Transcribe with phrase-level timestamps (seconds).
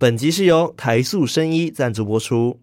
[0.00, 2.58] 本集是由台塑生医赞助播出。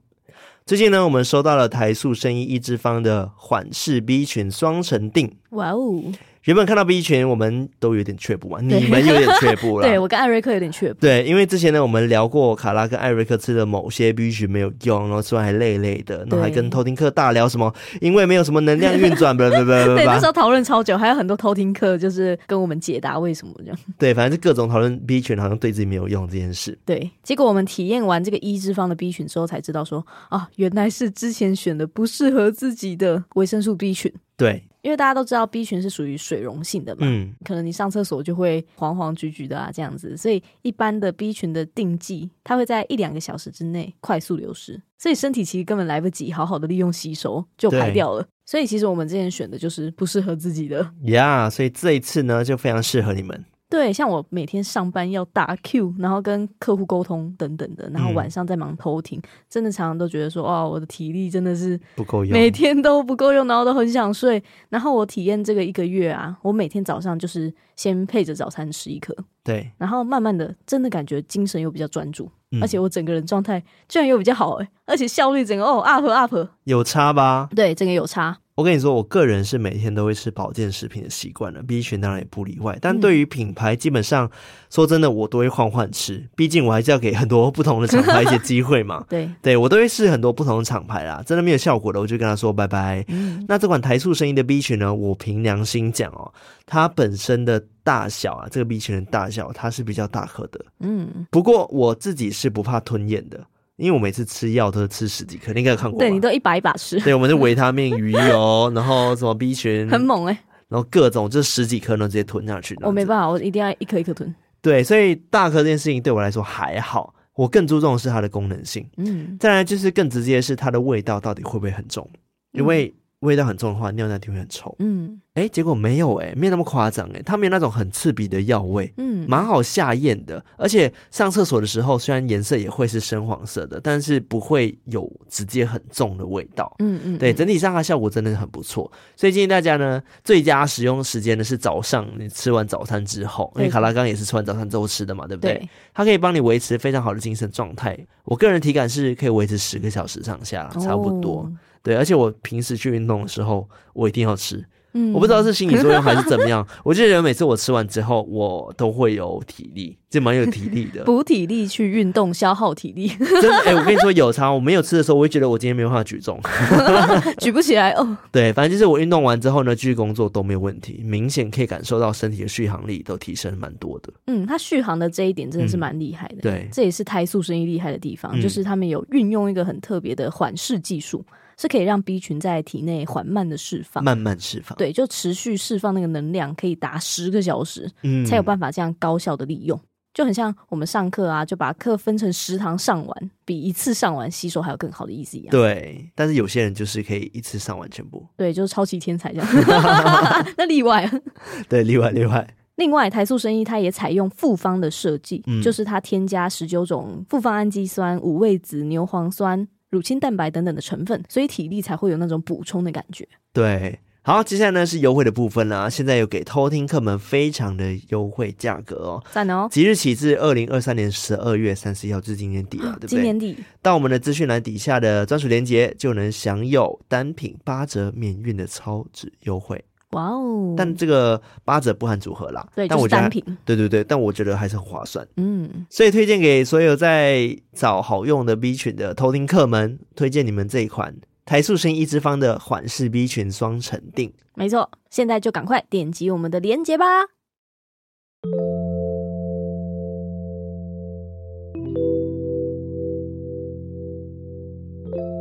[0.65, 5.37] 最近呢，我们收到了台塑生医一支方的缓释 B 群双层定。
[5.51, 6.01] 哇哦！
[6.47, 9.83] 原本看到 B 群，我们都有点却步啊，你们有点却步了。
[9.87, 11.01] 对，我跟艾瑞克有点却步。
[11.01, 19.65] 对，因为之前呢，我们聊过卡拉跟艾瑞克吃的某些 B 群没有用，然后吃完还累累的，然后还跟偷听客大聊什么，因为没有什么能量运转， 不不不不。
[19.65, 23.77] 对，那时候讨论超久，还有很多偷听客就是跟我们解答为什么这样。
[23.99, 26.79] 对，反正是各种讨论 B 群好像对自己没有用这件事。
[26.85, 34.09] 对，结果我们体验完这个一支方的 B 群之后，才知道说啊，原来是之前选的不适合自己的维生素 B 群。
[34.37, 34.63] 对。
[34.87, 53.43] 因为大家都知道 B 群是属于水溶性的嘛，嗯，可能你上厕所就会黄黄橘橘的啊，这样子，所以一般的 B 群的定剂，它会在一两个小时之内快速流失，所以身体其实根本来不及好好的利用吸收就排掉了，所以其实我们之前选的就是不适合自己的，呀，yeah, 所以这一次呢就非常适合你们。
[53.69, 64.41] 对，像我每天上班要打 Q，然后跟客户沟通等等的，然后晚上在忙偷听，嗯、真的常常都觉得说，哇，我的体力真的是不够用，每天都不够用，然后都很想睡。
[64.69, 77.49] 然后我体验这个一个月啊，我每天早上就是先配着早餐吃一颗，对，然后慢慢的，真的感觉精神又比较专注，嗯、而且我整个人状态居然又比较好，哎，而且效率整个哦 up up，有差吧？
[77.53, 78.37] 对，这个有差。
[78.57, 82.75] 我跟你说，我个人是每天都会吃保健食品的习惯了，B 群当然也不例外。
[82.81, 84.27] 但对于品牌，基本上
[84.71, 89.05] 说真的，我都会换换吃，毕竟我还是要给很多不同的厂牌一些机会嘛。
[89.07, 93.05] 对，对我都会试很多不同的厂牌啦，真的没有效果的，我就跟他说拜拜。
[93.09, 96.33] 嗯、那这款台塑生意的 B 群呢，我凭良心讲哦，
[96.65, 100.65] 它本身的大小啊，这个 B 群的大小，它是比较大颗的。
[100.79, 103.39] 嗯，不过我自己是不怕吞咽的。
[103.77, 105.99] 因为我每次吃药都是吃十几颗，你应该有看过。
[105.99, 106.99] 对，你都一把一把吃。
[106.99, 110.39] 对，我们是维他命、鱼油， 然后什么 B 群，很猛哎、欸。
[110.67, 112.77] 然后各种就十几颗呢直接吞下去。
[112.81, 114.35] 我没办法，我一定要一颗一颗吞。
[114.61, 118.85] 对，所以大颗这件事情对我来说还好，我更注重的是它的功能性。
[118.97, 122.09] 嗯，再来就是更直接的是它的味道到底会不会很重，
[122.51, 122.93] 因为。
[123.21, 124.75] 味道很重的话，尿尿就会很臭。
[124.77, 130.43] 嗯，哎、欸，结果没有、欸，哎，没有那么夸张，哎，它没有那种很刺鼻的药味，嗯，蛮好下咽的。
[130.55, 136.71] 而且上厕所的时候，虽然颜色也会是深黄色的，但是不会有直接很重的味道。
[136.77, 138.91] 嗯嗯，对，整体上它效果真的是很不错。
[139.15, 145.55] 所以建议大家呢，最佳使用时间呢是早上，你吃完早餐之后，因为卡拉刚也是吃完早餐之后吃的嘛，对不对？
[145.55, 147.97] 对，它可以帮你维持非常好的精神状态。
[148.25, 151.41] 我个人体感是可以维持十个小时上下，差不多。
[151.41, 151.53] 哦
[151.83, 154.63] 对，而且我平时去运动的时候，我一定要吃。
[154.93, 156.65] 嗯，我不知道是心理作用还是怎么样。
[156.83, 161.03] 我就觉得每次我吃完之后，我都会有体力，就蛮有体力的。
[161.03, 163.09] 补体力去运动，消耗体力。
[163.19, 164.49] 真的，哎、欸，我跟你说有差。
[164.49, 166.39] 我没有吃的时候，我会觉得我今天没有办法举重，
[167.39, 168.17] 举不起来哦。
[168.31, 174.11] 对，反正就是我运动完之后呢，继续工作都没有问题，明显可以感受到身体的续航力都提升蛮多的。
[174.27, 176.37] 嗯，它续航的这一点真的是蛮厉害的。
[176.37, 181.23] 嗯、对，这也是胎素生意厉害的地方，嗯、就是他们有运用一个很特别的缓释技术。
[181.59, 189.79] 是可以让 B 群在体内缓慢的释放，慢慢释放，对，就持续释放那个能量，可以达十个小时，嗯，才有办法这样高效的利用，
[190.13, 195.51] 就很像我们上课啊，就把课分成十堂上完，比一次上完吸收还有更好的意思一样。
[195.51, 199.47] 对，但是有些人就是可以一次上完全部，对，就是超级天才这样
[200.57, 201.09] 那例外，
[201.67, 202.47] 对，例外例外。
[202.75, 209.67] 另外，台塑生医它也采用复方的设计，嗯，就是它添加十九种复方氨基酸、五味子、牛磺酸。
[209.89, 213.27] 乳清蛋白等等的成分，所以体力才会有那种补充的感觉。
[213.53, 215.89] 对，好，接下来呢是优惠的部分啦。
[215.89, 219.69] 现在有给偷听客们非常的优惠价格哦，赞哦！
[219.71, 223.09] 即日起至二零二三年十二月三十一号至今年底了，对不对？
[223.09, 229.81] 今年底到我们的资讯栏底下的专属链接，就能享有单品八折免运的超值优惠。
[230.17, 230.73] 哇哦！
[230.75, 244.31] 但这个八折不含组合啦，对，但我觉得单品，对对对，但我觉得还是很划算，嗯，所以推荐给所有在找好用的 B 群的偷听客们，推荐你们这一款台塑生一支方的缓释 B 群双层錠。
[244.55, 247.05] 没错，现在就赶快点击我们的链接吧。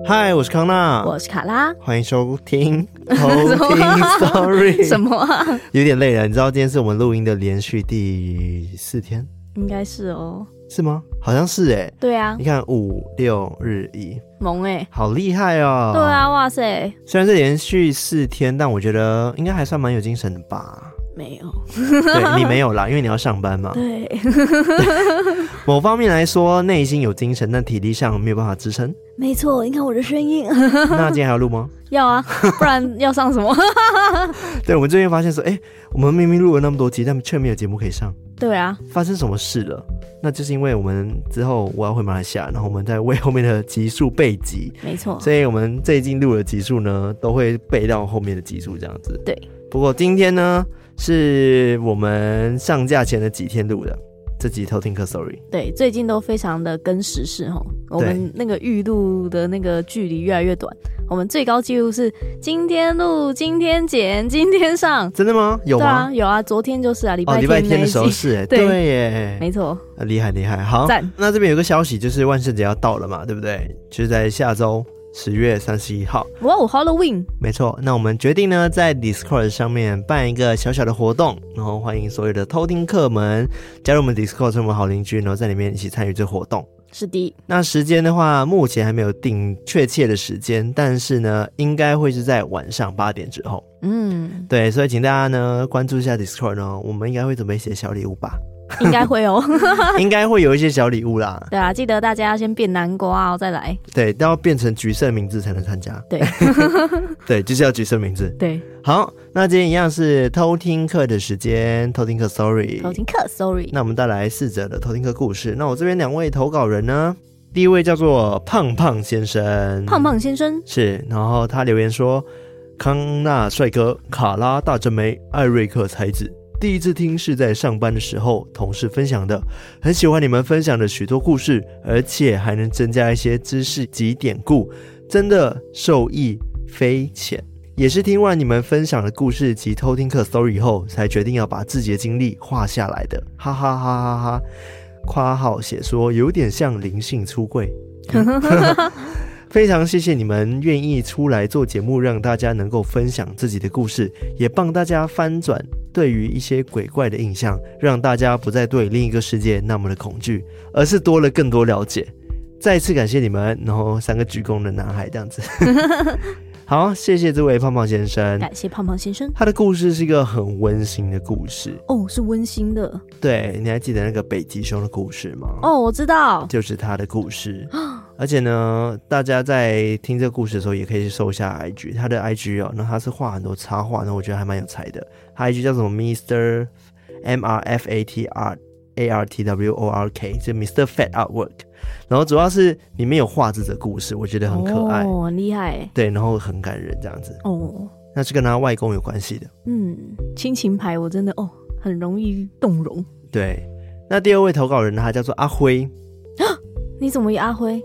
[0.06, 3.84] 嗨，我是康娜，我是卡拉，欢迎收听偷听
[4.18, 4.84] Story。
[4.84, 5.44] 什么啊？
[5.72, 9.26] 有点累了，你知道今天是我们录音的连续第四天？
[9.54, 10.46] 应该是哦。
[10.68, 11.02] 是吗？
[11.20, 11.92] 好像是哎。
[12.00, 12.34] 对啊。
[12.38, 15.92] 你看五六日一，萌哎，好厉害哦。
[15.94, 16.92] 对啊，哇塞！
[17.06, 20.92] 虽然是连续四天，但我觉得应该还算蛮有精神的吧。
[21.16, 23.72] 没有，对你没有啦，因为你要上班嘛。
[23.72, 24.06] 对，
[25.64, 28.94] 某方面来说，内心有精神，但体力上没有办法支撑。
[29.16, 30.46] 没错，你看我的声音。
[30.90, 31.68] 那今天还要录吗？
[31.88, 32.22] 要啊，
[32.58, 33.56] 不然要上什么？
[34.66, 35.58] 对，我们最近发现说，哎，
[35.92, 38.12] 我们明明录了那么多集，但却没有节目可以上。
[38.38, 39.82] 对啊，发生什么事了？
[40.22, 45.18] 那就是因为我们之后我要回马来西亚，然后我们在为后面的集数备集，没错。
[45.18, 49.18] 所以我们最近录的集数呢，都会备到后面的集数这样子。
[49.24, 49.34] 对。
[49.70, 50.64] 不过今天呢，
[50.98, 53.96] 是我们上架前的几天录的。
[54.38, 55.38] 这集偷听客，sorry。
[55.50, 57.58] 对，最近都非常的跟时事哈。
[57.88, 60.70] 我们那个预录的那个距离越来越短。
[61.08, 65.10] 我们最高纪录是今天录，今天剪，今天上。
[65.12, 65.58] 真的吗？
[65.64, 66.42] 有啊，有啊。
[66.42, 69.76] 昨天就是啊，礼拜天，哦、礼拜天的时候是哎， 对耶，没错。
[70.00, 70.86] 厉害厉害，好。
[70.86, 71.10] 赞。
[71.16, 73.74] 那这边有个消息，就是万圣节要到了嘛，对不对？
[73.90, 74.84] 就是在下周。
[75.18, 77.24] 十月三十一号，哇哦，Halloween！
[77.40, 83.48] 没错，那我们决定呢，在 Discord 上面办一个小小的活动，然后欢迎所有的偷听客们
[83.82, 86.68] 加入我们 Discord，成为好邻居，然后在里面一起参与这活动。
[86.92, 93.64] 是的，那时间的话，目前还没有定确切的时间，但是呢，应该会是在晚上八点之后。
[93.80, 98.38] 嗯，对，所以请大家呢关注一下 Discord 呢，我们应该会准备一些小礼物吧。
[98.80, 99.42] 应该会哦，
[99.98, 101.40] 应该会有一些小礼物啦。
[101.50, 103.76] 对啊，记得大家要先变南瓜哦，再来。
[103.94, 105.92] 对，都要变成橘色名字才能参加。
[106.10, 106.20] 对，
[107.26, 108.28] 对，就是要橘色名字。
[108.38, 113.70] 对，好，那今天一样是偷听课的时间，偷听课，sorry，偷听课，sorry。
[113.72, 115.54] 那我们带来四则的偷听课故事。
[115.56, 117.16] 那我这边两位投稿人呢，
[117.54, 122.22] 第一位叫做胖胖先生，胖胖先生是，然后他留言说：
[122.76, 126.30] 康纳帅哥，卡拉大正妹，艾瑞克才子。
[126.58, 129.40] 第一次听是在上班的时候，同事分享的，
[129.80, 134.70] 很喜欢你们分享的许多故事，而且还能增加一些知识及典故，
[135.08, 137.42] 真的受益匪浅。
[137.76, 144.42] 也是听完你们分享的故事及偷听客 story 后，才决定要把自己的经历画下来的，哈哈哈哈哈！
[145.06, 147.70] 夸号写说有点像灵性出柜。
[149.48, 160.44] 非常谢谢你们愿意出来做节目，让大家能够分享自己的故事，也帮大家翻转对于一些鬼怪的印象，让大家不再对另一个世界那么的恐惧，
[160.74, 162.06] 而是多了更多了解。
[162.60, 165.40] 再次感谢你们，然后三个鞠躬的男孩这样子。
[166.68, 169.30] 好，谢谢这位胖胖先生，感谢胖胖先生。
[169.32, 173.00] 他的故事是一个很温馨的故事哦，是温馨的。
[173.20, 175.46] 对，你还记得那个北极熊的故事吗？
[175.62, 177.68] 哦，我知道，就是他的故事。
[178.18, 185.06] 而且呢，大家在听这个故事的时候，也可以去搜一下 IG，他的 IG 哦，那他是画很多插画，那我觉得还蛮有才的。
[185.34, 186.66] 他 IG 叫什么？Mr.
[187.24, 188.58] M R F A T R
[188.96, 190.84] A R T W O R K，就 Mr.
[190.84, 191.50] Fat Artwork。
[192.08, 195.88] 然后主要是里面有画这个故事，我觉得很可爱，哦，很厉害。
[195.92, 197.36] 对，然后很感人这样子。
[197.44, 199.46] 哦，那是跟他外公有关系的。
[199.66, 199.94] 嗯，
[200.34, 203.04] 亲情牌我真的哦，很容易动容。
[203.30, 203.68] 对，
[204.08, 205.86] 那第二位投稿人他叫做阿辉。
[206.98, 207.82] 你怎么有阿辉？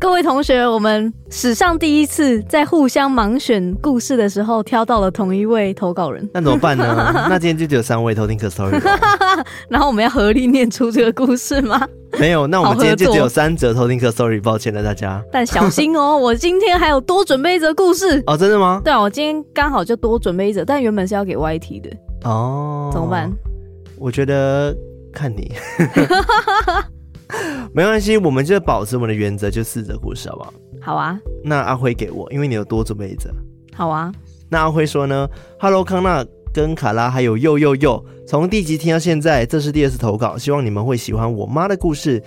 [0.00, 7.12] 各位同学，我们史上第一次在互相盲选故事的时候挑到了同一位投稿人，那怎么办呢？
[7.28, 8.80] 那今天就只有三位偷听客 story，
[9.68, 11.86] 然后我们要合力念出这个故事吗？
[12.18, 15.20] 没有，那我们今天就只有三则偷听客 story，抱歉了大家。
[15.32, 18.80] 但小心哦，我今天还有多准备一则故事哦，真的吗？
[18.84, 21.90] 对啊，我今天刚好就多准备一则，但原本是要给 YT 的
[22.24, 23.30] 哦，怎么办？
[23.98, 24.74] 我觉得
[25.12, 25.52] 看你。
[27.74, 30.54] 没关系，我们就保持我们的原则，就四则故事，好不好？
[30.80, 31.18] 好啊。
[31.44, 33.30] 那阿辉给我，因为你有多准备一则。
[33.74, 34.12] 好啊。
[34.50, 35.28] 那阿辉说呢
[35.60, 42.22] ？Hello，康纳跟卡拉还有又又又，从第一集听到现在，这是第二次投稿，希望你们会喜欢我妈的故事，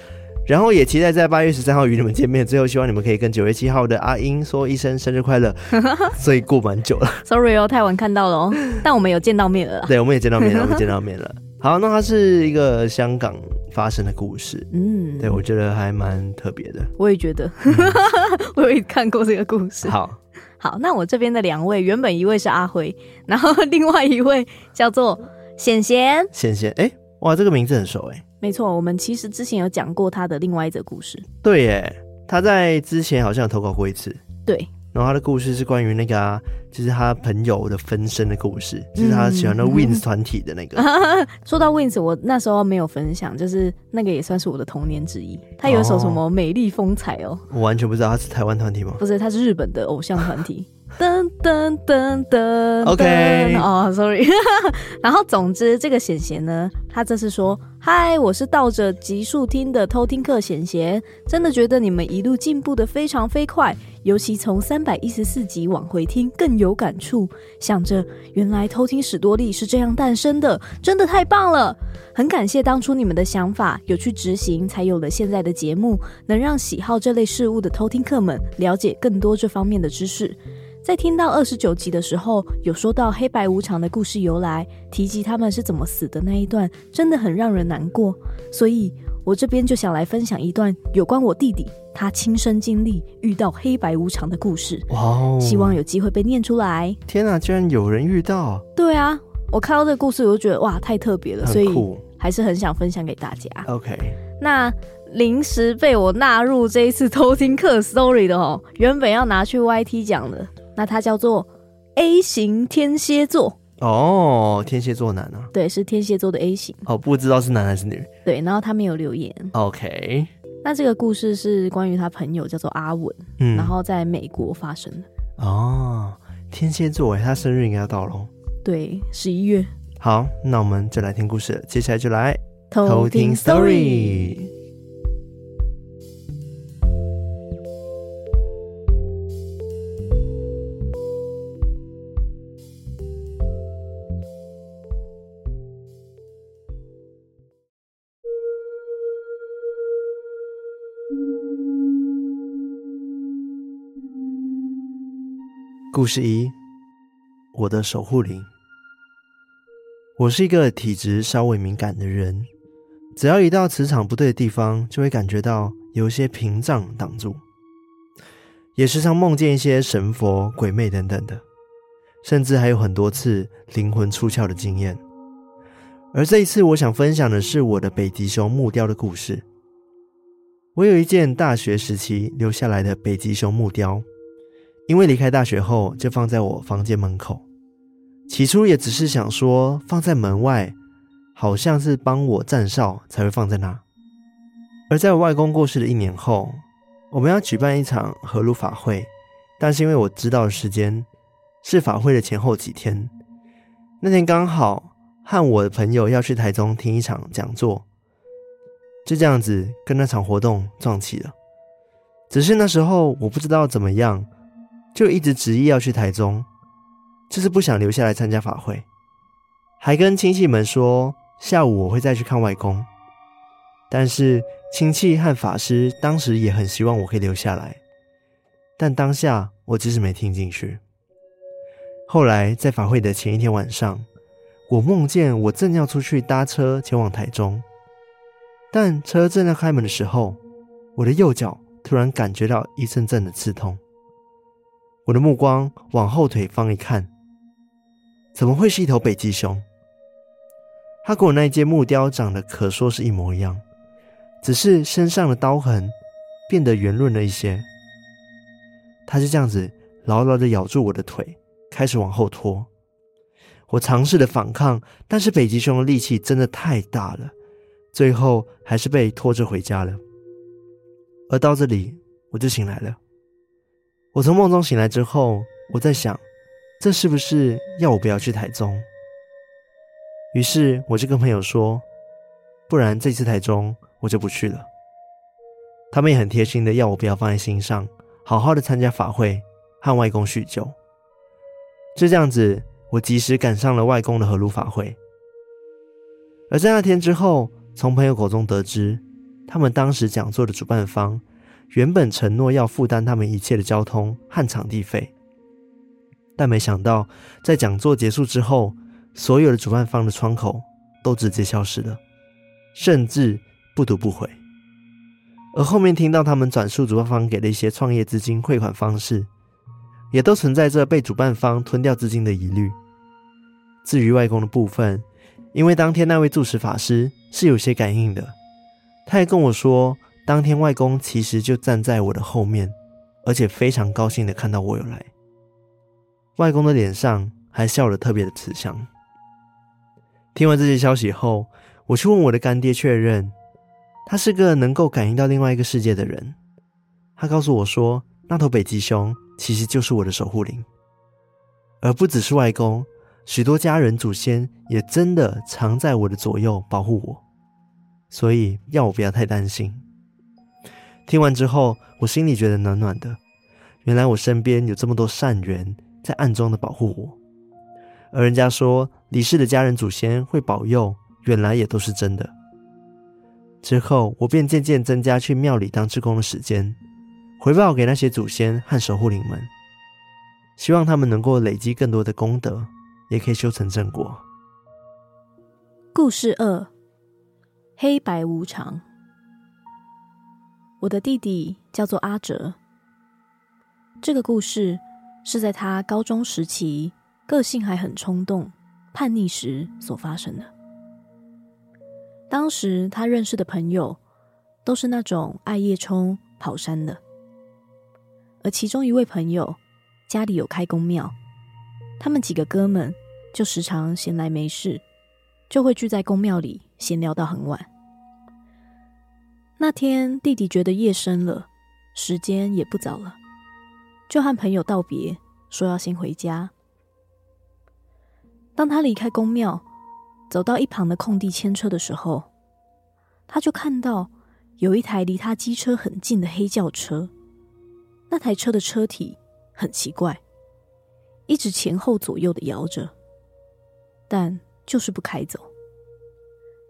[0.47, 2.45] 然后也期待在八月十三号与你们见面。
[2.45, 5.53] 最后，希望你们可以跟九月七号的阿英说一声生日快乐。
[6.15, 8.53] 所以过蛮久了， Sorry 哦，太晚看到了哦。
[8.83, 9.83] 但我们有见到面了。
[9.87, 11.35] 对，我们也见到面了，我们见到面了。
[11.59, 13.35] 好，那它是一个香港
[13.71, 16.81] 发生的故事，嗯，对，我觉得还蛮特别的。
[16.97, 17.73] 我也觉得，嗯、
[18.55, 19.89] 我也看过这个故事。
[19.89, 20.09] 好，
[20.57, 25.19] 好，那我这边的两位，原本一位是阿辉， 然后另外一位叫做
[25.57, 26.25] 贤贤。
[26.31, 31.21] 贤贤，哎，哇，这个名字很熟，哎，没错，我们其实之前有讲过他的另外一则故事。
[31.41, 31.95] 对，耶，
[32.27, 34.15] 他在之前好像有投稿过一次。
[34.45, 34.67] 对。
[34.93, 36.39] 然后他的故事是关于那个、啊，
[36.71, 40.81] 就是他朋友的分身的故事，就是他喜欢的 Wins 团体的那个。
[40.81, 45.39] 嗯、 说到 Wins，我那时候没有分享，就是那个也算是我的童年之一。
[45.57, 48.95] 他有一首什么美丽风采哦，我完全不知道他是台湾团体吗？
[48.99, 50.67] 不是，他是日本的偶像团体。
[50.99, 54.27] 噔噔噔噔，OK，哦，oh，sorry。
[55.01, 67.29] 然后总之，这个贤贤呢，他这次说：“嗨，我是倒着集数听的偷听课贤贤，真的觉得你们一路进步的非常飞快。”尤其从三百一十四集往回听更有感触，
[67.59, 71.75] 想着原来偷听史多利是这样诞生的，真的太棒了！
[72.13, 80.35] 很感谢当初你们的想法有去执行，才有了现在的节目，能让喜好这类事物的偷听客们了解更多这方面的知识。
[80.83, 88.17] 在听到二十九集的时候，有说到黑白无常的故事由来，提及他们是怎么死的那一段，真的很让人难过。
[88.51, 88.91] 所以
[89.23, 94.81] 我这边就想来分享一段有关我弟弟他亲身经历遇到黑白无常的故事。
[94.89, 95.37] 哇哦！
[95.39, 96.95] 希望有机会被念出来。
[97.07, 98.63] 天啊，居然有人遇到！
[98.75, 99.19] 对啊，
[99.51, 101.67] 我看到这个故事，我就觉得哇，太特别了，所以
[102.17, 103.49] 还是很想分享给大家。
[103.67, 103.97] OK，
[104.41, 104.71] 那。
[105.13, 111.45] 临时被我纳入这一次偷听课 story 的哦，原本要拿去 YT 讲的，那它叫做
[111.95, 116.73] A 型天蝎座哦，天蝎座男啊，对，是天蝎座的 A 型。
[116.85, 120.25] 哦，不知道是男还是女，对，然后他没有留言，OK，
[120.63, 125.45] 那这个故事是关于他朋友叫做阿文，嗯，然后在美国发生的。
[125.45, 126.13] 哦，
[126.51, 128.27] 天蝎座哎，他生日应该要到喽，
[128.63, 129.65] 对，十一月，
[129.99, 132.37] 好，那我们就来听故事，接下来就来
[132.69, 134.60] 偷听 story。
[155.93, 156.49] 故事一：
[157.51, 158.41] 我的守护灵。
[160.17, 162.45] 我是一个体质稍微敏感的人，
[163.13, 167.35] 只要一到磁场不对的地方，就会感觉到有一些屏障挡住，
[168.75, 171.41] 也时常梦见一些神佛、鬼魅等等的，
[172.23, 174.97] 甚至还有很多次灵魂出窍的经验。
[176.13, 179.43] 而这一次，我想分享的是我的北极熊木雕的故事。
[180.75, 184.01] 我有一件大学时期留下来的北极熊木雕。
[184.91, 187.41] 因为离开大学后就放在我房间门口，
[188.27, 190.73] 起初也只是想说放在门外，
[191.33, 193.79] 好像是帮我站哨才会放在那。
[194.89, 196.51] 而在我外公过世的一年后，
[197.09, 199.05] 我们要举办一场合炉法会，
[199.61, 201.05] 但是因为我知道的时间
[201.63, 203.09] 是法会的前后几天，
[204.01, 204.91] 那天刚好
[205.23, 207.85] 和我的朋友要去台中听一场讲座，
[209.05, 211.31] 就这样子跟那场活动撞起了。
[212.29, 214.25] 只是那时候我不知道怎么样。
[214.93, 216.43] 就一直执意要去台中，
[217.29, 218.83] 就是不想留下来参加法会，
[219.79, 222.83] 还跟亲戚们说下午我会再去看外公。
[223.89, 224.41] 但是
[224.73, 227.75] 亲戚和法师当时也很希望我可以留下来，
[228.77, 230.79] 但当下我只是没听进去。
[232.07, 234.03] 后来在法会的前一天晚上，
[234.69, 237.61] 我梦见我正要出去搭车前往台中，
[238.71, 240.35] 但车正要开门的时候，
[240.95, 243.77] 我的右脚突然感觉到一阵阵的刺痛。
[245.07, 247.09] 我的目光往后腿方一看，
[248.33, 249.61] 怎么会是一头北极熊？
[251.03, 253.59] 它跟我那一件木雕长得可说是一模一样，
[254.43, 255.89] 只是身上的刀痕
[256.49, 257.59] 变得圆润了一些。
[259.07, 259.69] 它就这样子
[260.05, 261.35] 牢牢的咬住我的腿，
[261.71, 262.65] 开始往后拖。
[263.69, 267.29] 我尝试的反抗，但是北极熊的力气真的太大了，
[267.91, 269.97] 最后还是被拖着回家了。
[271.29, 271.97] 而到这里，
[272.31, 272.95] 我就醒来了。
[274.13, 275.41] 我从梦中醒来之后，
[275.73, 276.19] 我在想，
[276.81, 278.77] 这是不是要我不要去台中？
[280.33, 281.81] 于是我就跟朋友说，
[282.67, 284.61] 不然这次台中我就不去了。
[285.93, 287.87] 他们也很贴心的要我不要放在心上，
[288.25, 289.41] 好好的参加法会，
[289.81, 290.69] 和外公叙旧。
[291.95, 294.93] 就这样子，我及时赶上了外公的合炉法会。
[296.49, 298.99] 而在那天之后，从朋友口中得知，
[299.47, 301.21] 他们当时讲座的主办方。
[301.73, 305.13] 原本承诺要负担他们一切的交通和场地费，
[306.35, 307.07] 但没想到
[307.43, 308.75] 在讲座结束之后，
[309.13, 310.61] 所有的主办方的窗口
[311.01, 311.97] 都直接消失了，
[312.75, 313.39] 甚至
[313.73, 314.29] 不读不回。
[315.55, 319.25] 而后面听到他们转述主办方给的一些创业资金汇款方式，
[320.11, 322.69] 也都存在着被主办方吞掉资金的疑虑。
[323.85, 325.01] 至于外公的部分，
[325.53, 328.27] 因为当天那位住持法师是有些感应的，
[329.07, 329.97] 他也跟我说。
[330.31, 332.73] 当天，外公其实就站在我的后面，
[333.25, 335.05] 而且非常高兴的看到我有来。
[336.37, 338.87] 外公的脸上还笑得特别的慈祥。
[340.33, 341.47] 听完这些消息后，
[341.85, 343.29] 我去问我的干爹确认，
[344.05, 346.33] 他是个能够感应到另外一个世界的人。
[347.17, 350.63] 他告诉我说，那头北极熊其实就是我的守护灵，
[351.81, 352.85] 而不只是外公，
[353.25, 357.21] 许多家人祖先也真的常在我的左右保护我，
[358.09, 359.77] 所以要我不要太担心。
[361.07, 363.17] 听完之后，我心里觉得暖暖的。
[363.83, 367.17] 原来我身边有这么多善缘在暗中的保护我，
[368.11, 372.29] 而人家说李氏的家人祖先会保佑，原来也都是真的。
[373.61, 376.75] 之后，我便渐渐增加去庙里当志工的时间，
[377.39, 379.41] 回报给那些祖先和守护灵们。
[380.57, 382.65] 希望他们能够累积更多的功德，
[383.09, 384.15] 也可以修成正果。
[385.91, 386.67] 故事二：
[387.75, 388.81] 黑白无常。
[390.81, 392.51] 我的弟弟叫做阿哲。
[394.01, 394.79] 这个故事
[395.23, 396.91] 是在他高中时期，
[397.27, 398.51] 个性还很冲动、
[398.91, 400.43] 叛逆时所发生的。
[402.27, 403.95] 当时他认识的朋友
[404.65, 406.97] 都是那种爱夜冲、跑山的，
[408.43, 409.55] 而其中一位朋友
[410.09, 411.07] 家里有开公庙，
[411.99, 412.91] 他们几个哥们
[413.35, 414.81] 就时常闲来没事，
[415.47, 417.70] 就会聚在公庙里闲聊到很晚。
[419.61, 421.47] 那天弟弟觉得夜深了，
[421.93, 423.13] 时间也不早了。
[424.09, 425.15] 就和朋友道别，
[425.51, 426.49] 说要先回家。
[428.55, 429.61] 当他离开宫庙，
[430.31, 432.23] 走到一旁的空地牵车的时候，
[433.27, 434.09] 他就看到
[434.57, 437.07] 有一台离他机车很近的黑轿车。
[438.09, 439.15] 那台车的车体
[439.53, 440.19] 很奇怪，
[441.27, 442.89] 一直前后左右的摇着，
[444.07, 445.39] 但就是不开走，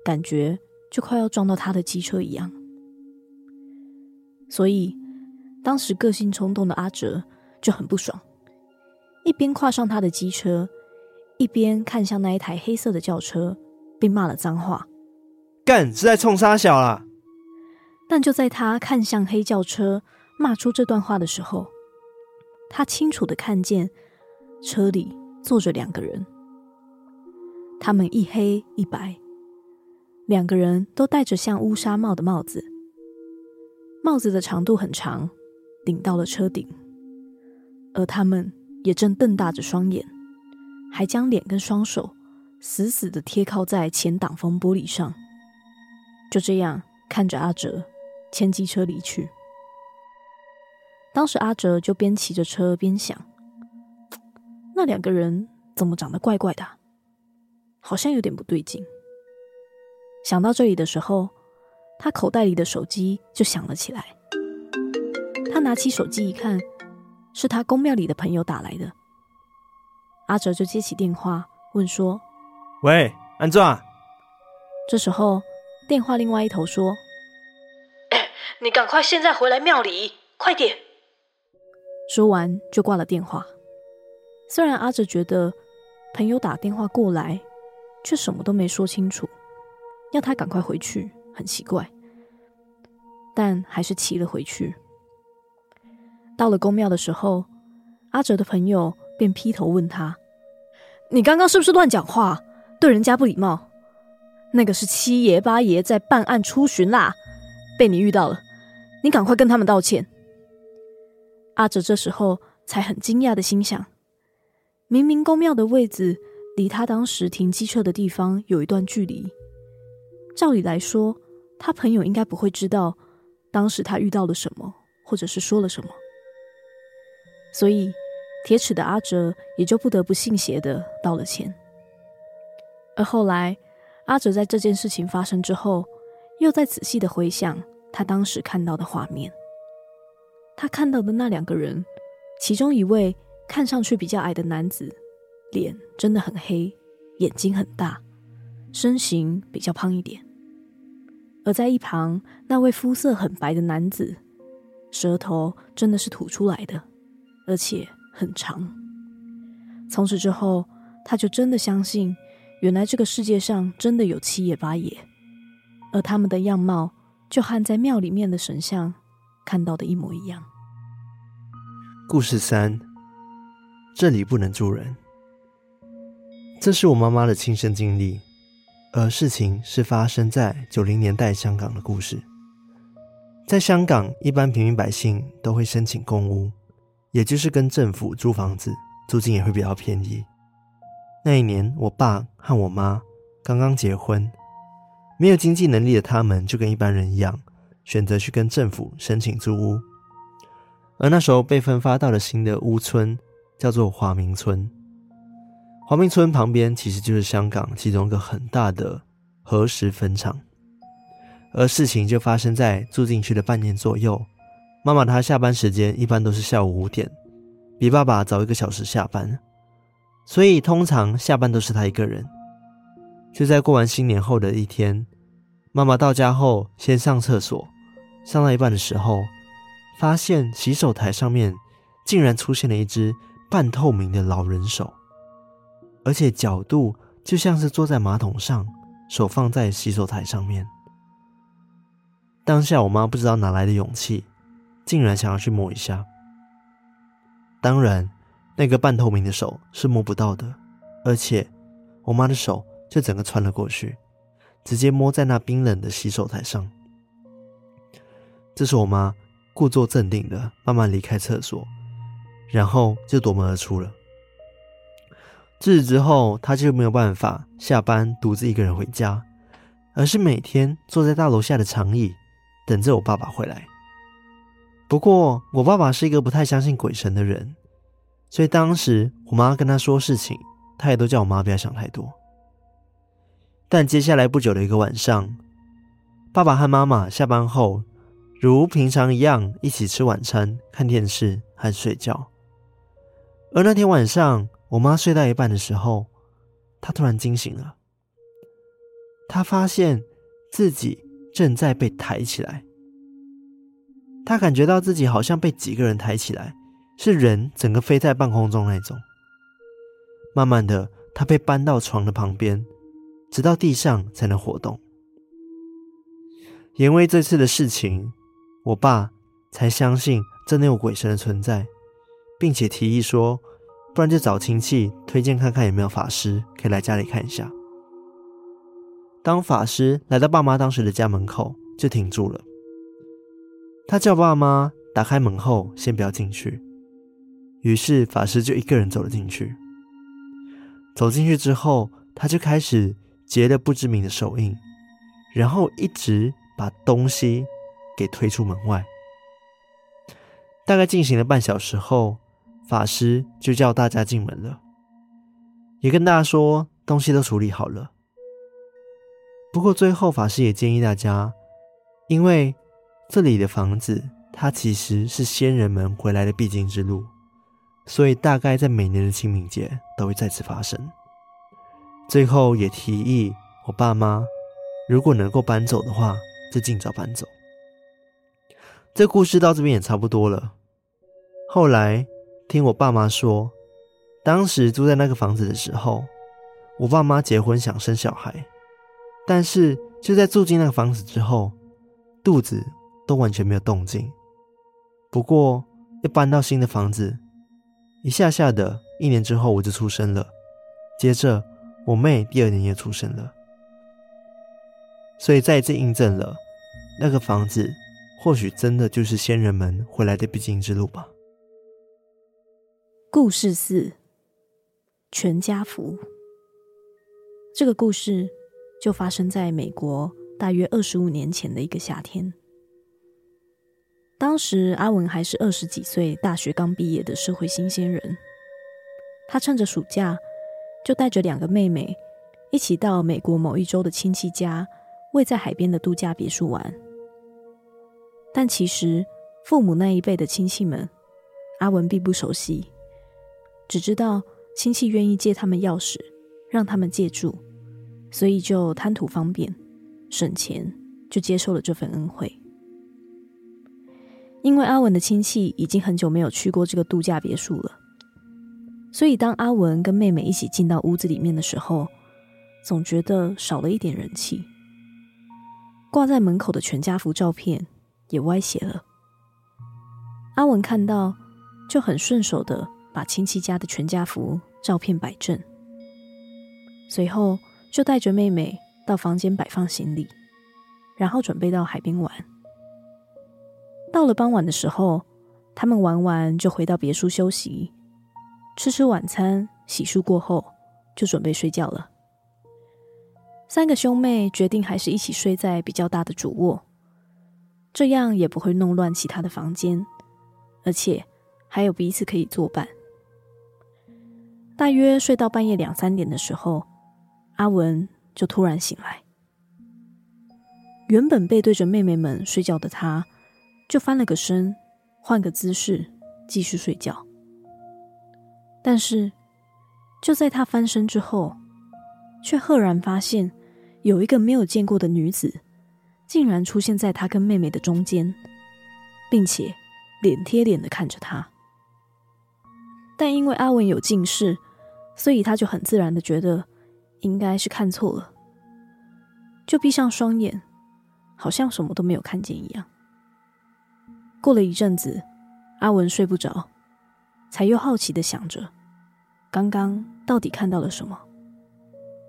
[0.04, 0.60] 感觉
[0.92, 2.52] 就快要撞到他的机车一样。
[4.52, 4.94] 所以，
[5.64, 7.24] 当时个性冲动的阿哲
[7.62, 8.20] 就很不爽，
[9.24, 10.68] 一边跨上他的机车，
[11.38, 13.56] 一边看向那一台黑色的轿车，
[13.98, 14.86] 并骂了脏话
[15.64, 17.06] ：“干，是在冲三小啦！”
[18.10, 20.04] 但就在他看向黑轿车，
[20.38, 21.68] 骂出这段话的时候，
[22.70, 23.90] 他清楚的看见
[24.62, 26.26] 车里坐着两个人，
[27.80, 29.16] 他们一黑一白，
[30.26, 32.71] 两个人都戴着像乌纱帽的帽子，
[34.04, 35.30] 帽子的长度很长。
[35.84, 36.68] 顶到了车顶，
[37.96, 38.54] 而他们
[38.84, 40.08] 也正瞪大着双眼，
[40.92, 42.16] 还将脸跟双手
[42.60, 45.12] 死死的贴靠在前挡风玻璃上，
[46.30, 47.84] 就这样看着阿哲
[48.32, 49.28] 牵机车离去。
[51.16, 53.20] 当时阿哲就边骑着车边想：
[54.76, 56.64] 那两个人怎么长得怪怪的？
[57.80, 58.86] 好像有点不对劲。
[60.24, 61.32] 想到这里的时候，
[62.04, 64.04] 他口袋里的手机就响了起来。
[65.54, 66.60] 他拿起手机一看，
[67.32, 68.92] 是他宫庙里的朋友打来的。
[70.28, 72.20] 阿哲就接起电话，问说
[72.82, 73.80] ：“喂，安壮？”
[74.90, 75.44] 这时候，
[75.88, 76.96] 电话另外一头说
[78.60, 80.76] ：“你赶快现在回来庙里，快点！”
[82.10, 83.46] 说完就挂了电话。
[84.50, 85.54] 虽然阿哲觉得
[86.16, 87.40] 朋友打电话过来，
[88.04, 89.30] 却什么都没说清楚，
[90.14, 91.90] 要他赶快回去很奇怪，
[93.36, 94.76] 但还是骑了回去。
[96.38, 97.46] 到了宫庙的时候，
[98.12, 100.16] 阿哲的朋友便劈头问他
[101.12, 102.42] ：“你刚刚是不是乱讲话，
[102.80, 103.68] 对人家不礼貌？
[104.54, 107.14] 那个是七爷八爷在办案出巡啦，
[107.78, 108.40] 被你遇到了，
[109.04, 110.08] 你赶快跟他们道歉。”
[111.56, 113.86] 阿哲这时候才很惊讶的心想：
[114.88, 116.20] 明明宫庙的位置
[116.58, 119.32] 离他当时停机车的地方有一段距离，
[120.36, 121.16] 照理来说，
[121.60, 122.98] 他朋友应该不会知道
[123.52, 124.74] 当时他遇到了什么，
[125.06, 125.90] 或者是说了什么。
[127.54, 127.92] 所以，
[128.46, 131.54] 铁齿的阿哲也就不得不信邪的道了歉。
[132.96, 133.56] 而后来，
[134.06, 135.86] 阿哲在这件事情发生之后，
[136.40, 139.32] 又再仔细的回想他当时看到的画面。
[140.56, 141.86] 他看到的那两个人，
[142.40, 143.16] 其中一位
[143.48, 144.90] 看上去比较矮的男子，
[145.52, 146.72] 脸真的很黑，
[147.20, 148.02] 眼睛很大，
[148.72, 150.22] 身形比较胖一点；
[151.46, 154.16] 而在一旁那位肤色很白的男子，
[154.92, 156.82] 舌头真的是吐出来的。
[157.48, 158.72] 而且很长。
[159.90, 160.64] 从此之后，
[161.04, 162.16] 他就真的相信，
[162.62, 164.96] 原来这个世界上真的有七爷八爷，
[165.92, 166.92] 而他们的样貌
[167.30, 168.94] 就和在庙里面的神像
[169.44, 170.42] 看到的一模一样。
[172.08, 172.80] 故事三，
[173.96, 174.96] 这里不能住人。
[176.62, 178.22] 这是我妈妈的亲身经历，
[178.94, 182.22] 而事情是发生在九零年代香港的故事。
[183.48, 186.52] 在香港，一般平民百姓都会申请公屋。
[187.12, 188.74] 也就是跟政府租房子，
[189.10, 190.24] 租金也会比较便宜。
[191.26, 193.02] 那一年，我爸和我妈
[193.44, 194.32] 刚刚结婚，
[195.20, 197.38] 没有经济能力的他们就跟一般人一样，
[197.84, 199.78] 选择去跟政府申请租屋。
[201.00, 203.20] 而那时候被分发到了新的屋村，
[203.58, 204.70] 叫做华明村。
[205.92, 209.02] 黄明村旁边其实就是香港其中一个很大的
[209.44, 210.40] 核石坟场。
[211.52, 214.26] 而事情就发生在住进去的半年左右。
[214.86, 217.12] 妈妈她下班时间一般都是下午五点，
[217.78, 219.38] 比爸爸早一个小时下班，
[220.26, 222.26] 所以通常下班都是她一个人。
[223.34, 225.06] 就在过完新年后的一天，
[225.74, 227.68] 妈妈到家后先上厕所，
[228.26, 229.20] 上到一半的时候，
[230.00, 231.54] 发现洗手台上面
[232.06, 233.14] 竟然出现了一只
[233.50, 234.94] 半透明的老人手，
[236.04, 238.68] 而且角度就像是坐在马桶上，
[239.10, 240.66] 手放在洗手台上面。
[242.44, 244.26] 当下我妈不知道哪来的勇气，
[244.86, 246.06] 竟然想要去摸一下。
[247.62, 248.10] 当然，
[248.56, 250.56] 那个半透明的手是摸不到的，
[251.06, 251.48] 而且
[252.04, 253.96] 我妈的手就整个穿了过去，
[254.64, 256.68] 直接摸在那冰冷的洗手台上。
[258.56, 259.14] 这是我妈
[259.54, 261.64] 故作镇定的慢慢离开厕所，
[262.50, 263.92] 然后就夺门而出了。
[265.62, 269.22] 自此之后，他就没有办法下班独自一个人回家，
[269.94, 272.12] 而是每天坐在大楼下的长椅，
[272.66, 273.68] 等着我爸爸回来。
[274.90, 277.56] 不过，我爸爸是一个不太相信鬼神的人，
[278.32, 280.36] 所以当时我妈跟他说事情，
[280.80, 282.12] 他也都叫我妈不要想太多。
[283.70, 285.38] 但接下来不久的一个晚上，
[286.34, 287.84] 爸爸和妈妈下班后，
[288.42, 292.30] 如平常一样一起吃晚餐、看电视和睡觉。
[293.54, 296.06] 而那天晚上，我妈睡到一半的时候，
[296.80, 297.76] 她突然惊醒了。
[299.28, 300.02] 她发现
[300.50, 300.98] 自己
[301.34, 302.64] 正在被抬起来，
[304.26, 306.56] 她感觉到自己好像被几个人抬起来，
[306.98, 308.98] 是人整个飞在半空中那种。
[310.34, 312.66] 慢慢的，她被搬到床的旁边，
[313.30, 314.80] 直到地上才能活动。
[316.76, 318.14] 因为这次的事情，
[318.64, 319.12] 我爸
[319.52, 321.68] 才相信真的有鬼神的存在，
[322.40, 323.38] 并且提议说，
[323.94, 327.52] 不然就找亲戚推荐看看有没有法师可以来家里看一下。
[329.24, 332.42] 当法师来到爸妈当时的家门口，就停住了。
[333.88, 336.62] 他叫爸妈打开门后，先不要进去。
[337.62, 339.56] 于是法师就一个人走了进去。
[340.96, 344.56] 走进去之后，他就开始结了不知名的手印，
[345.36, 347.46] 然后一直把东西
[347.98, 348.84] 给推出门外。
[350.66, 352.18] 大概进行了半小时后，
[352.72, 354.62] 法师就叫大家进门了，
[355.82, 357.92] 也跟大家说东西都处理好了。
[359.52, 361.34] 不过最后，法师也建议大家，
[362.08, 362.56] 因为
[363.10, 367.04] 这里的房子它其实是先人们回来的必经之路，
[367.88, 370.80] 所以大概在每年的清明节都会再次发生。
[372.08, 373.34] 最后也提议
[373.68, 374.24] 我爸妈，
[374.88, 376.16] 如果能够搬走的话，
[376.54, 377.28] 就尽早搬走。
[378.96, 380.54] 这故事到这边也差不多了。
[381.50, 382.08] 后来
[382.52, 383.50] 听我爸妈说，
[384.26, 386.04] 当时住在那个房子的时候，
[386.80, 388.46] 我爸妈结婚想生小孩。
[389.26, 391.54] 但是就在住进那个房子之后，
[392.22, 392.62] 肚子
[393.08, 394.12] 都完全没有动静。
[395.10, 395.64] 不过
[396.04, 397.18] 一搬到新的房子，
[398.04, 400.28] 一下下的一年之后我就出生了，
[401.00, 401.42] 接着
[401.86, 403.32] 我妹第二年也出生了，
[405.18, 406.36] 所以再一次印证了
[407.00, 407.72] 那个房子
[408.22, 411.08] 或许真的就是先人们回来的必经之路吧。
[413.14, 413.92] 故事四：
[415.12, 415.98] 全家福。
[417.54, 418.30] 这个故事。
[418.82, 422.34] 就发生在美国大约二十五年前的一个夏天。
[424.18, 428.18] 当时阿文还是二十几岁，大学刚毕业的社会新鲜人。
[429.28, 430.18] 他趁着暑假，
[430.84, 431.96] 就带着两个妹妹
[432.50, 434.68] 一起到美国某一州的亲戚家，
[435.14, 436.74] 位在海边的度假别墅玩。
[438.34, 439.06] 但其实
[439.46, 440.90] 父母那一辈的亲戚们，
[441.60, 442.66] 阿文并不熟悉，
[443.72, 444.22] 只知道
[444.54, 445.96] 亲戚愿意借他们钥匙，
[446.50, 447.34] 让他们借住。
[448.12, 449.56] 所以就贪图方便、
[450.10, 450.70] 省钱，
[451.10, 452.30] 就接受了这份恩惠。
[454.42, 457.72] 因为阿文的亲戚已经很久没有去过这个度假别墅了，
[458.92, 461.88] 所以当阿文跟妹妹一起进到屋子里面的时候，
[462.66, 464.44] 总觉得少了一点人气。
[465.90, 467.66] 挂在门口的全家福照片
[468.10, 468.84] 也歪斜了。
[470.36, 471.16] 阿文看到，
[471.70, 475.40] 就很顺手的把亲戚家的全家福照片摆正，
[476.90, 477.40] 随后，
[477.72, 480.08] 就带着妹妹到房间摆放行李，
[480.98, 482.12] 然后准备到海边玩。
[483.94, 485.02] 到了傍晚的时候，
[485.56, 487.72] 他们玩完就回到别墅休息，
[488.58, 490.46] 吃吃晚餐，洗漱过后
[490.96, 491.90] 就准备睡觉了。
[493.48, 496.62] 三个兄妹决定还是一起睡在比较大的主卧，
[497.74, 499.86] 这样也不会弄乱其他的房间，
[500.64, 501.04] 而且
[501.50, 502.68] 还有彼此可以作伴。
[504.62, 506.64] 大约睡到半夜两三点的时候。
[507.38, 509.02] 阿文就突然醒来，
[510.88, 513.04] 原本背对着妹妹们睡觉的他，
[513.68, 514.56] 就翻了个身，
[515.02, 515.84] 换个姿势
[516.28, 517.04] 继续睡觉。
[518.64, 519.12] 但是
[520.04, 521.36] 就在他翻身之后，
[522.24, 523.32] 却赫然发现
[523.82, 525.42] 有一个没有见过的女子，
[526.06, 528.14] 竟然出现在他跟妹妹的中间，
[529.10, 529.52] 并且
[530.04, 531.28] 脸贴脸的看着他。
[532.96, 534.38] 但因为阿文有近视，
[535.02, 536.46] 所以他就很自然的觉得
[537.00, 538.12] 应该是看错了，
[539.48, 540.44] 就闭上双眼，
[541.16, 542.64] 好像什么都没有看见一样。
[544.22, 545.02] 过了一阵子，
[545.60, 546.48] 阿文睡不着，
[547.32, 548.48] 才又好奇的想着，
[549.32, 550.96] 刚刚到底看到了什么，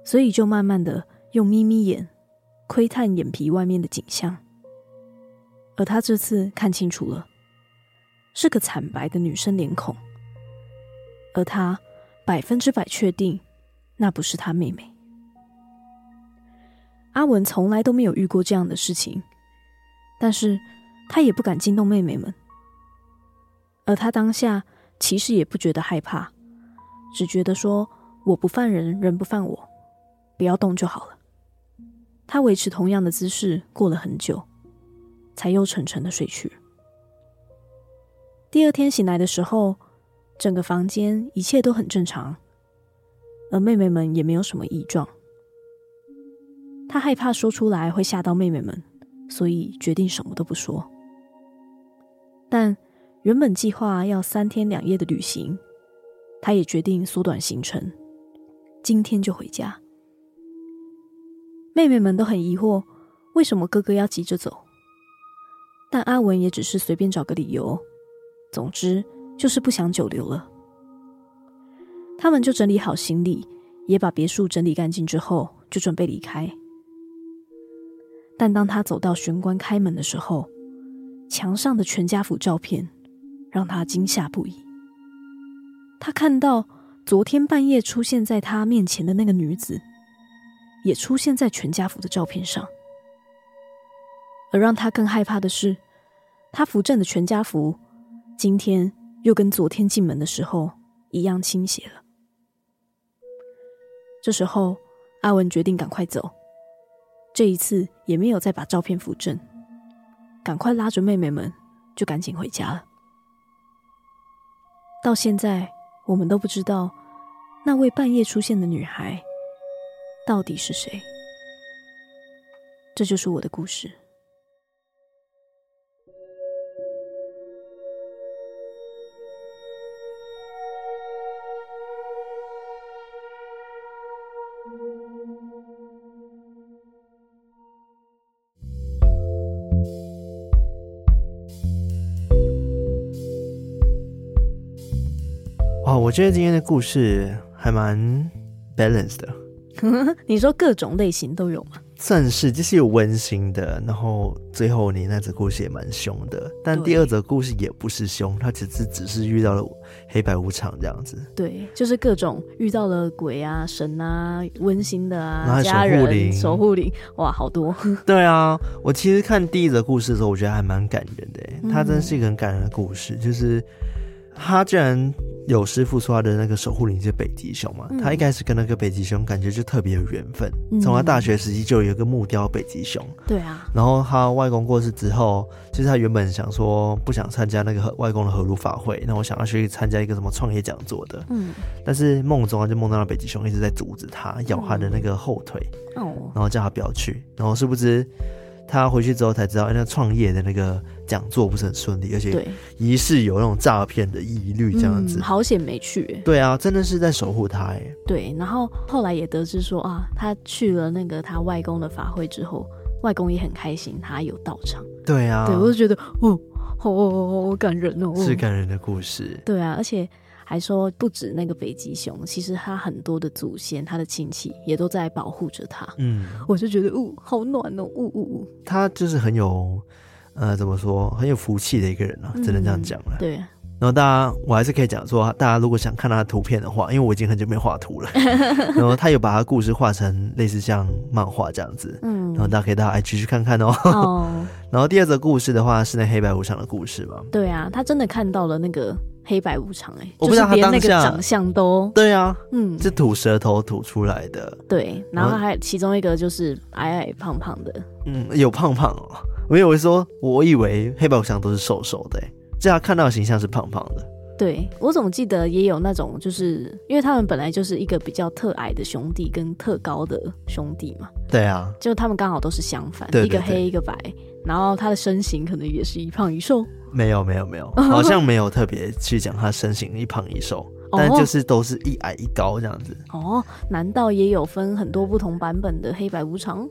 [0.05, 1.03] 所以就慢慢的
[1.33, 2.07] 用眯眯眼
[2.67, 4.37] 窥探眼皮外面的景象。
[5.79, 7.25] 而他这次看清楚了，
[8.35, 9.97] 是个惨白的女生脸孔，
[11.35, 11.81] 而他
[12.25, 13.41] 百分之百确定
[13.97, 14.93] 那不是他妹妹。
[17.13, 19.23] 阿文从来都没有遇过这样的事情，
[20.21, 20.59] 但是。
[21.09, 22.33] 他也不敢惊动妹妹们，
[23.85, 24.65] 而他当下
[24.99, 26.33] 其实也不觉得害怕，
[27.15, 27.87] 只觉得说
[28.25, 29.69] 我不犯人，人不犯我，
[30.39, 31.19] 不要动就好了。
[32.27, 34.43] 他维持同样的姿势过了很久，
[35.35, 36.51] 才又沉沉的睡去。
[38.51, 39.77] 第二天醒来的时候，
[40.43, 42.35] 整个房间一切都很正常，
[43.53, 45.09] 而妹妹们也没有什么异状。
[46.89, 48.83] 他害怕说出来会吓到妹妹们，
[49.31, 50.85] 所以决定什么都不说。
[52.51, 52.77] 但
[53.23, 55.57] 原本计划要三天两夜的旅行，
[56.41, 57.93] 他也决定缩短行程，
[58.83, 59.81] 今天就回家。
[61.73, 62.83] 妹妹们都很疑惑，
[63.37, 64.65] 为什么哥哥要急着走？
[65.89, 67.79] 但阿文也只是随便找个理由，
[68.53, 69.05] 总之
[69.37, 70.49] 就是不想久留了。
[72.19, 73.47] 他们就整理好行李，
[73.89, 76.51] 也把别墅整理干净之后，就准备离开。
[78.39, 80.49] 但当他走到玄关开门的时候，
[81.29, 82.89] 墙上的全家福照片
[83.51, 84.55] 让他惊吓不已。
[85.99, 86.67] 他看到
[87.07, 89.81] 昨天半夜出现在他面前的那个女子，
[90.85, 92.67] 也出现在全家福的照片上。
[94.53, 95.77] 而让他更害怕的是，
[96.53, 97.75] 他扶正的全家福
[98.37, 100.71] 今天又跟昨天进门的时候
[101.11, 102.03] 一样倾斜了。
[104.23, 104.77] 这时候，
[105.23, 106.31] 阿文决定赶快走，
[107.35, 109.39] 这一次也没有再把照片扶正。
[110.45, 111.53] 赶快拉着妹妹们，
[111.97, 112.85] 就赶紧回家了。
[115.05, 115.69] 到现在，
[116.07, 116.91] 我们都不知道
[117.65, 119.21] 那位半夜出现的女孩
[120.27, 121.01] 到底是谁。
[122.95, 123.91] 这就是我的故事。
[146.13, 147.99] 觉得今天的故事还蛮
[148.77, 149.29] balanced 的。
[150.29, 151.79] 你说各种类型都有吗？
[151.97, 159.65] 算是，就是有温馨的，然后最后你那则故事也蛮凶的，但第二则故事也不是凶，它只是只是遇到了
[160.09, 161.17] 黑白无常这样子。
[161.35, 167.75] 对，就是各种遇到了鬼啊、神啊、温馨的啊、家人、守护灵、守护灵，哇，好多。
[168.05, 173.65] 对啊，我其实看第一则故事的时候，我觉得还蛮感人的，它真是一个很感人的故事，嗯、就是。
[174.35, 175.13] 他居然
[175.49, 177.87] 有师傅说他的那个守护灵是北极熊嘛？
[177.91, 183.05] 嗯、他一开始跟那个北极熊感觉就特别有缘分，从、嗯、他大学时期就有一个木雕北极熊。
[183.27, 183.67] 对啊。
[183.75, 191.25] 然后他外公过世之后，其实他原本想说不想参加那个外公的合路法会，那我想要去参加一个什么创业讲座的。
[191.31, 191.53] 嗯。
[191.85, 195.61] 但是梦中他就梦到了北极熊一直在阻止他，咬他的那个后腿。
[195.97, 196.31] 哦、嗯。
[196.35, 198.07] 然后叫他不要去，然后殊不知。
[198.73, 205.19] 他回去之后才知道，那创业的那个讲座不是很顺利，而且疑似有那种诈骗的疑虑，这样子。
[205.19, 207.83] 嗯、好险没去，对啊，真的是在守护他哎。
[208.07, 212.67] 对，然后后来也得知说啊，他去了那个他外公的法会之后，
[213.03, 214.83] 外公也很开心，他有到场。
[215.05, 216.41] 对啊，对我就觉得哦，
[216.79, 219.39] 好、哦哦、感人哦，是感人的故事。
[219.45, 220.09] 对啊，而且。
[220.53, 225.89] 还说不止那个北极熊，其实他很多的祖先，他的亲戚也都在保护着他。
[225.97, 228.49] 嗯，我就觉得，呜，好暖哦，呜呜呜。
[228.63, 229.81] 他就是很有，
[230.35, 233.17] 呃，怎么说，很有福气的一个人啊，只能这样讲了。
[233.19, 233.37] 对。
[233.81, 238.11] 然后大家，我还是可以讲说，大家如果想看他的图片的话，因为我已经很久没画图了。
[238.77, 241.99] 然后他有把他故事画成类似像漫画这样子。
[242.03, 242.35] 嗯。
[242.35, 243.73] 然后大家可以到 IG 去看看哦。
[243.85, 244.31] 哦。
[244.71, 247.23] 然后第二则故事的话，是那黑白无常的故事嘛？
[247.33, 248.95] 对啊，他真的看到了那个。
[249.25, 259.09] 黑白无常哎、欸，我不知道他当那个长相都对啊，嗯，是吐舌头吐出来的，对，然后还其中一个就是矮矮胖胖的，嗯，有胖胖哦，
[259.49, 264.05] 我以为说，我以为黑白无常都是瘦瘦的、欸，这样看到的形象是胖胖的，
[264.37, 273.97] 对，我总记得也有那种，就是因为他们本来就是一个比较特矮的兄弟跟特高的兄弟嘛，对啊，就他们刚好都是相反，对对对，一个黑一个白，
[274.45, 276.67] 然后他的身形可能也是一胖一瘦。
[276.93, 282.97] 没有没有没有， 好像没有特别去讲他身形一胖一瘦但就是都是一矮一高这样子。
[283.13, 286.69] 哦，难道也有分很多不同版本的黑白无常？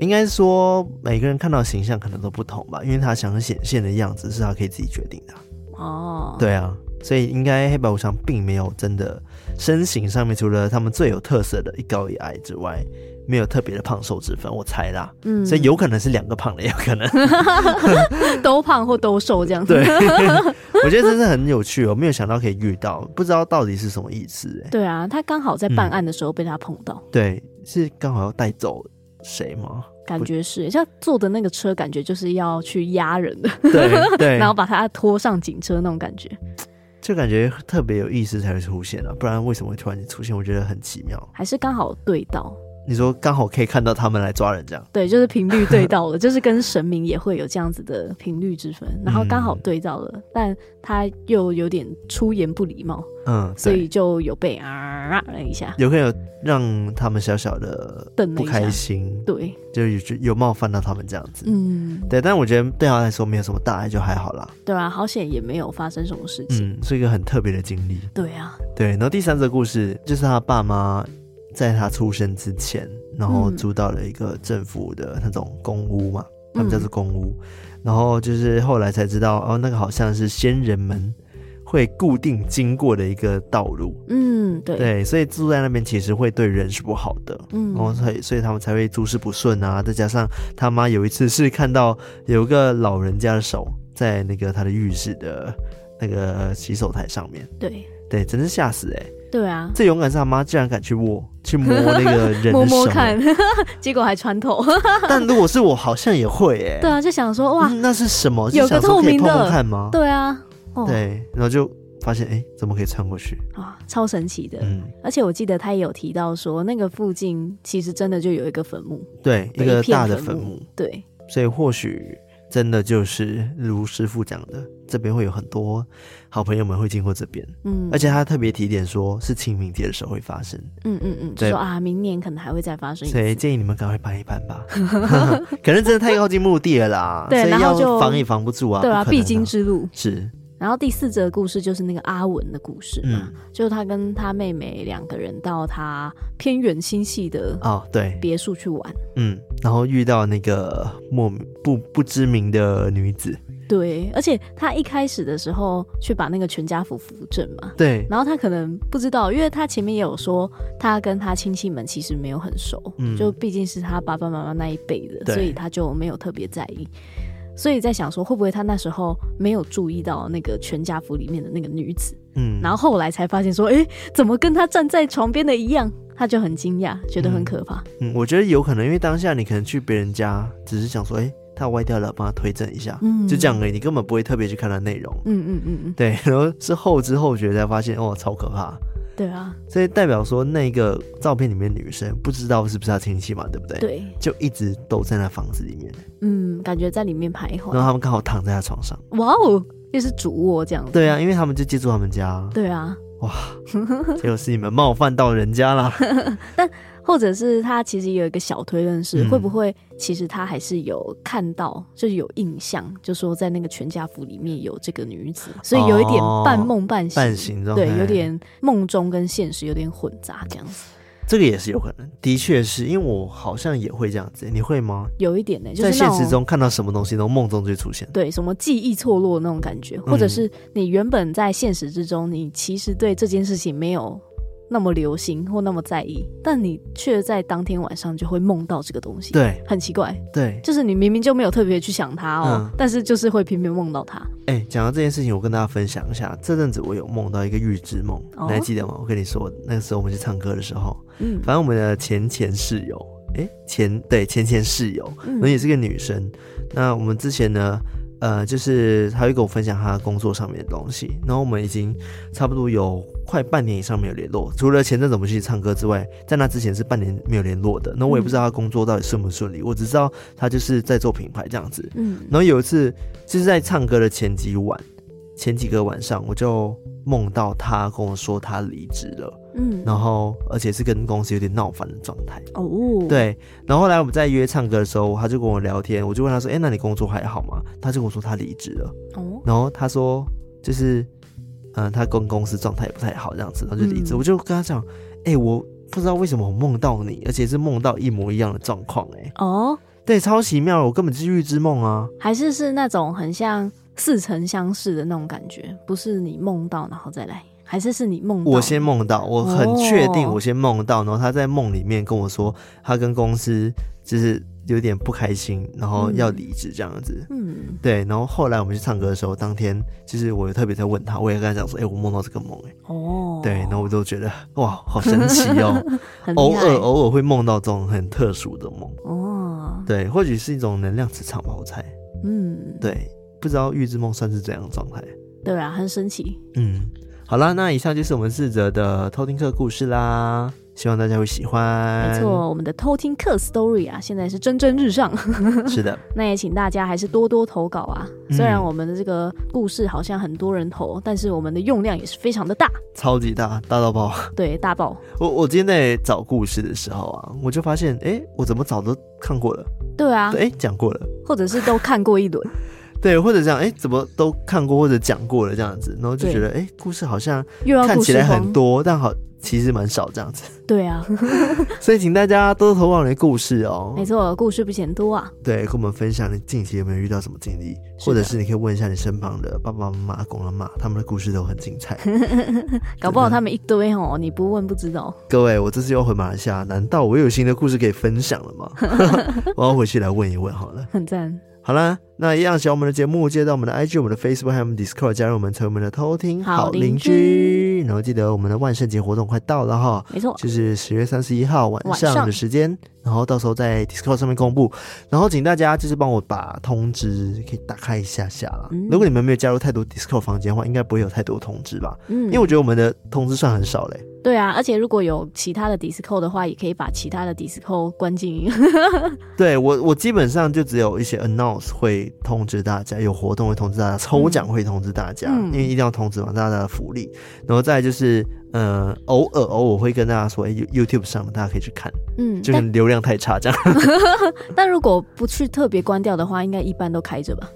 [0.00, 5.34] 应该说每个人看到形象可能都不同吧，因为他想显现的样子是他可以自己决定的。
[5.74, 9.22] 哦，对啊，所以应该黑白无常并没有真的
[9.58, 12.84] 身形上面除了他们最有特色的一高一矮之外。
[13.24, 17.08] 没有特别的胖瘦之分，我猜啦，嗯，所以有可能是两个胖的，也有可能
[18.42, 19.74] 都胖或都瘦这样子。
[19.74, 19.84] 对，
[20.84, 24.70] 我觉得真是很有趣，我没有想到可以遇到，不知道到底是什么意思哎。
[24.70, 28.84] 对啊，他刚好在办案的时候被他碰到，嗯、对，是刚好要带走
[29.22, 29.84] 谁吗？
[30.04, 36.28] 感觉是，像坐的那个车，感觉就是要去压人的，对对， 然后把他拖上警车那种感觉，
[37.02, 40.34] 就感觉特别有意思才会出现啊，不然为什么会突然间出现？
[40.34, 42.56] 我觉得很奇妙，还是刚好对到。
[42.86, 44.84] 你说刚好可以看到他们来抓人，这样。
[44.92, 71.04] 对，就是频率对到了， 就是跟神明也会有这样子的频率之分，然后刚好对到了，嗯、但他又有点出言不礼貌，嗯，所以就有被啊了一下，有可能有让他们小小的不开心，对，就有有冒犯到他们这样子，嗯，对，但我觉得对他来说没有什么大碍，就还好啦，对啊，好险也没有发生什么事情，嗯，是一个很特别的经历，对啊，对，然后第三则故事就是他爸妈。
[71.54, 77.34] 在他出生之前，然后租到了一个政府的那种公屋嘛，嗯、他们叫做公屋。
[77.82, 81.12] 然后就是后来才知道，哦，那个好像是先人们
[81.64, 83.92] 会固定经过的一个道路。
[84.08, 87.36] 嗯，对对，所以住在那边其实会对人是不好的。
[87.50, 89.82] 嗯，然后所以所以他们才会诸事不顺啊。
[89.82, 95.52] 再加上他妈有一次是看到有个老人家的手在那个他的浴室的
[96.00, 97.48] 那个洗手台上面。
[97.58, 99.12] 对对，真是吓死哎、欸。
[99.32, 103.18] 对啊，最勇敢是他妈，竟然敢去握，去摸那个人摸摸看，
[103.80, 104.62] 结果还穿透。
[105.08, 106.78] 但如果是我，好像也会哎。
[106.82, 108.50] 对啊，就想说哇、嗯，那是什么？
[108.50, 109.88] 有个透明的，碰碰看吗？
[109.90, 110.38] 对啊，
[110.74, 111.68] 哦、对，然后就
[112.02, 113.78] 发现哎，怎么可以穿过去啊？
[113.88, 114.58] 超神奇的。
[114.60, 122.18] 嗯，而且我记得他也有提到说，那个附近其实真的就有一个坟墓，对，一个大的坟墓，对，所以或许。
[122.50, 125.84] 真的就是如师傅讲的，这边会有很多
[126.28, 131.48] 好朋友们会经过这边，嗯，而且他特别提点说，是清明节的时候会发生，嗯嗯嗯，对。
[131.48, 134.62] 说啊，明年可能还会再发生一次，所以建议你们赶快搬一搬吧，
[135.64, 139.88] 可能真的太靠近墓地了啦，对，所以要防也防不住啊，对啊，必经之路。
[139.92, 140.30] 是。
[140.62, 151.28] 然后第四则故事就是那个阿文的故事嘛，嗯、就是他跟他妹妹两个人到他偏远亲戚的哦，对，别墅去玩，嗯，然后遇到那个莫
[151.64, 153.36] 不不知名的女子，
[153.68, 160.48] 对，而且他一开始的时候去把那个全家福扶正嘛，对，然后他可能不知道，因为他前面也有说
[160.78, 166.86] 他跟他亲戚们其实没有很熟，嗯，就毕竟是他爸爸妈妈那一辈的，所以他就没有特别在意。
[167.56, 172.16] 所以在想说，会不会他那时候没有注意到那个全家福里面的那个女子？
[172.34, 175.90] 嗯，然后后来才发现说，哎、欸，怎么跟他站在床边的一样？
[176.14, 177.82] 他就很惊讶，觉得很可怕。
[178.00, 185.12] 嗯，我觉得有可能，因为当下你可能去别人家，只是想说，哎、欸，他歪掉了，帮他推正一下，嗯，就这样而已，你根本不会特别去看他内容。
[185.24, 188.78] 嗯嗯嗯嗯，对，然后是后知后觉才发现，哦，超可怕。
[189.22, 193.78] 对啊，所以代表说那个照片里面女生不知道是不是他亲戚嘛，对不对？
[193.78, 195.92] 对，就一直都在那房子里面。
[196.22, 197.72] 嗯，感觉在里面徘徊。
[197.72, 198.98] 然后他们刚好躺在他床上。
[199.12, 200.90] 哇哦，又是主卧这样子。
[200.90, 202.48] 对啊，因为他们就借住他们家。
[202.52, 202.96] 对啊。
[203.20, 203.32] 哇，
[204.20, 205.92] 结果是你们冒犯到人家了。
[206.56, 206.68] 但。
[207.04, 220.84] 或者是他其实有一个小推论是，会不会其实他还是有看到，就是有印象，就说在那个全家福里面有这个女子，所以有一点半梦半醒，半醒对，有点梦中跟现实有点混杂这样子。
[221.24, 225.06] 这个也是有可能，的确是因为我好像也会这样子，你会吗？
[225.18, 234.20] 有一点呢，在现实中看到什么东西，都梦中就出现，对，什么记忆错落那种感觉，或者是你原本在现实之中，你其实对这件事情没有。
[234.72, 244.18] 那么流行或那么在意，但你却在当天晚上就会梦到这个东西，对，很奇怪，对，就是你明明就没有特别去想它哦，嗯、但是就是会偏偏梦到它。
[244.46, 248.96] 哎、欸，讲到这件事情，我跟大家分享一下，这阵子我有梦到一个预知梦，哦、你还记得吗？
[248.98, 256.30] 我跟你说，那个时候我们去唱歌的时候，嗯，反正我们的前前室友，哎、欸，前对前前室友，那、嗯、也是个女生，
[256.72, 257.78] 那我们之前呢？
[258.22, 261.92] 呃，就是他会跟我分享他工作上面的东西，然后我们已经
[262.32, 267.94] 差不多有快半年以上没有联络，除了前阵子我们去唱歌之外，在那之前是半年没有联络的。
[267.96, 271.88] 那我也不知道他工作到底顺不顺利，嗯、我只知道他就是在做品牌这样子。
[271.94, 272.92] 嗯，然后有一次
[273.26, 274.78] 就是在唱歌的前几晚，
[275.36, 279.38] 前几个晚上，我就梦到他跟我说他离职了。
[279.54, 283.04] 嗯，然后而且是跟公司有点闹翻的状态哦。
[283.06, 288.94] 对，然后后来我们在约唱歌的时候，他就跟我聊天，我就问他说：“哎，那你工作还好吗？”他就跟我说他离职了。
[289.16, 290.26] 哦，然后他说
[290.62, 291.06] 就是
[291.74, 294.14] 嗯，他跟公司状态也不太好，这样子，然后就离职。
[294.14, 294.80] 嗯、我就跟他讲，
[295.24, 307.42] 哎、欸，我不知道为什么我梦到你，而且是梦到一模一样的状况，哎，哦，对，超奇妙，我根本就是预知梦啊，还是是那种很像似曾相识的那种感觉，不是你梦到然后再来，
[307.72, 312.54] 还是是你梦到，我先梦到，我很确定我先梦到，然后他在梦里面跟我说，
[312.84, 313.72] 他跟公司
[314.04, 314.44] 就是。
[314.68, 317.26] 有点不开心，然后要离职这样子。
[317.30, 318.04] 嗯，对。
[318.04, 323.54] 然后后来我们去唱歌的时候，当天其实我特别在问他，我也跟他讲说：“哎、欸，我梦到这个梦。”哎，哦，对。
[323.54, 325.84] 然后我就觉得哇，好神奇哦！
[326.36, 328.88] 偶尔偶尔会梦到这种很特殊的梦。
[329.04, 331.84] 哦，对，或许是一种能量磁场吧，我猜。
[332.22, 333.10] 嗯，对，
[333.40, 335.02] 不知道预知梦算是怎样的状态？
[335.44, 336.38] 对啊，很神奇。
[336.54, 336.82] 嗯，
[337.26, 340.52] 好啦，那以上就是我们四则的偷听客故事啦。
[340.74, 342.10] 希望大家会喜欢。
[342.10, 345.12] 没错，我们的偷听客 story 啊，现在是蒸蒸日上。
[345.68, 348.06] 是的， 那也请大家还是多多投稿啊。
[348.30, 354.12] 嗯、虽然我们的这个故事好像很多人投，但是我们的用量也是非常的大，超级大，大到爆。
[354.34, 354.96] 对，大爆。
[355.20, 359.64] 我我今天在找故事的时候啊，我就发现，哎、欸，我怎么早都看过了。
[359.94, 362.48] 对啊，哎，讲过了，或者是都看过一轮。
[363.02, 367.44] 对，或者这样，哎，怎么都看过或者讲过了这样子，然后就觉得，哎，故事好像
[367.86, 369.12] 看起来很多，但好。
[369.42, 371.04] 其实蛮少这样子， 对啊，
[371.82, 373.92] 所以请大家多多投稿你的故事哦。
[373.96, 375.28] 没错，故事不嫌多啊。
[375.42, 381.98] 对，跟我们分享你近期有没有遇到什么经历，或者是你可以问一下你身旁的爸爸妈妈、阿公阿嬷，他们的故事都很精彩。
[383.02, 385.12] 搞不好他们一堆哦，你不问不知道。
[385.28, 388.70] 各位，我这次又回马来西亚，难道我有新的故事可以分享了吗？
[389.56, 390.86] 我要回去来问一问好了。
[390.92, 391.36] 很赞。
[391.64, 397.84] 好啦，那一样喜欢我们的节目，记得到我们的 IG、我们的 Facebook 还有我们 Discord 加入我们，成为我们的偷听好邻居。
[397.84, 402.76] 然后记得我们的万圣节活动快到了哈，没错，就是十月三十一号晚上的时间。
[403.04, 404.72] 然后到时候在 Discord 上面公布，
[405.08, 408.68] 然后请大家就是帮我把通知可以打开一下下啦。
[408.72, 411.96] 嗯、如果你们没有加入太多 Discord 房间的话，应该不会有太多通知吧？
[412.08, 414.04] 嗯，因为我觉得我们的通知算很少嘞。
[414.22, 418.50] 对啊，而且如果有其他的 Discord 的话，也可以把其他的 Discord 关静音。
[419.36, 427.10] 对我，我基本上就只有一些 Announce 会通知大家，有活动会通知大家，抽奖会通知大家，嗯、因为一定要通知嘛，大家的福利。
[427.46, 428.24] 然后再就是。
[428.52, 433.58] 呃，偶尔偶尔会跟大家说，哎，YouTube 上大家可以去看，嗯，就是流量太差这样。
[433.64, 433.74] 但，
[434.54, 437.48] 但如果不去特别关掉的话，应该一般都开着吧？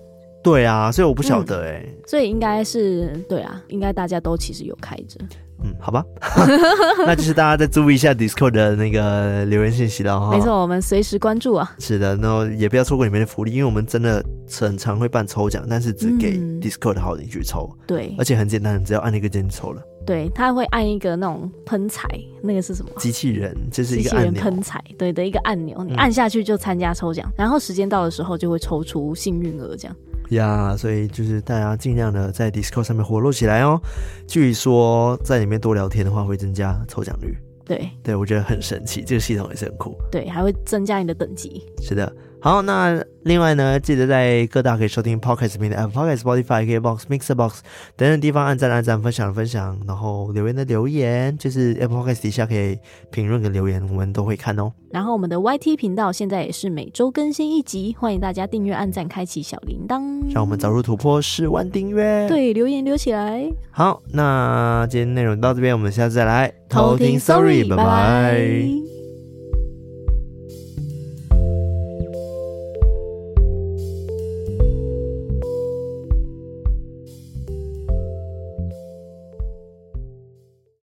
[0.46, 5.18] 对啊，所以我不晓得哎、欸嗯，所以应该是对啊，应该大家都其实有开着。
[5.64, 6.04] 嗯，好吧，
[7.04, 10.30] 那就是大家再注意一下 Discord 的那个留言信息了哈。
[10.30, 11.74] 没错，我们随时关注啊。
[11.80, 17.68] 是的，然后也不要错过里面的福利，因为我们真的很常会办抽奖，但是只给 Discord 的好邻居抽。
[17.86, 19.82] 对、嗯，而且很简单，只要按那个键就抽了。
[20.04, 22.06] 对，他会按一个那种喷彩，
[22.40, 22.90] 那个是什么？
[22.98, 24.40] 机器人，就是一个按钮。
[24.40, 29.96] 喷彩，对的一个按钮，你按下去就参加抽奖，嗯、然后时间到的时候就会抽出幸运儿这样。
[30.30, 33.80] 呀，yeah, 所以就是大家尽量的在 Discord 上面活络起来哦。
[34.26, 37.36] 据说在里面多聊天的话，会增加抽奖率。
[37.64, 39.96] 对，对我觉得很神奇，这个系统也是很酷。
[40.10, 41.64] 对，还会增加你的等级。
[41.80, 42.12] 是的。
[42.46, 47.60] 好，那另外呢，记得在各大可以收听 Podcast 平台 Apple Podcast、Spotify、KBox、Mixer Box
[47.96, 52.78] 等等地方按赞、按赞、分享、分享，然后留言的留言，就是 Apple Podcast 底下可以
[53.10, 54.72] 评论跟留言，我们都会看哦。
[54.92, 60.00] 然后我们的 YT 频道现在也是每周更新一集，欢迎大家订阅、按赞、开启小铃铛，
[60.32, 62.28] 让我们早日突破十万订阅。
[62.28, 63.44] 对，留言留起来。
[63.72, 67.18] 好，那今天内容到这边，我们下次再来偷听。
[67.18, 68.95] Sorry，拜拜。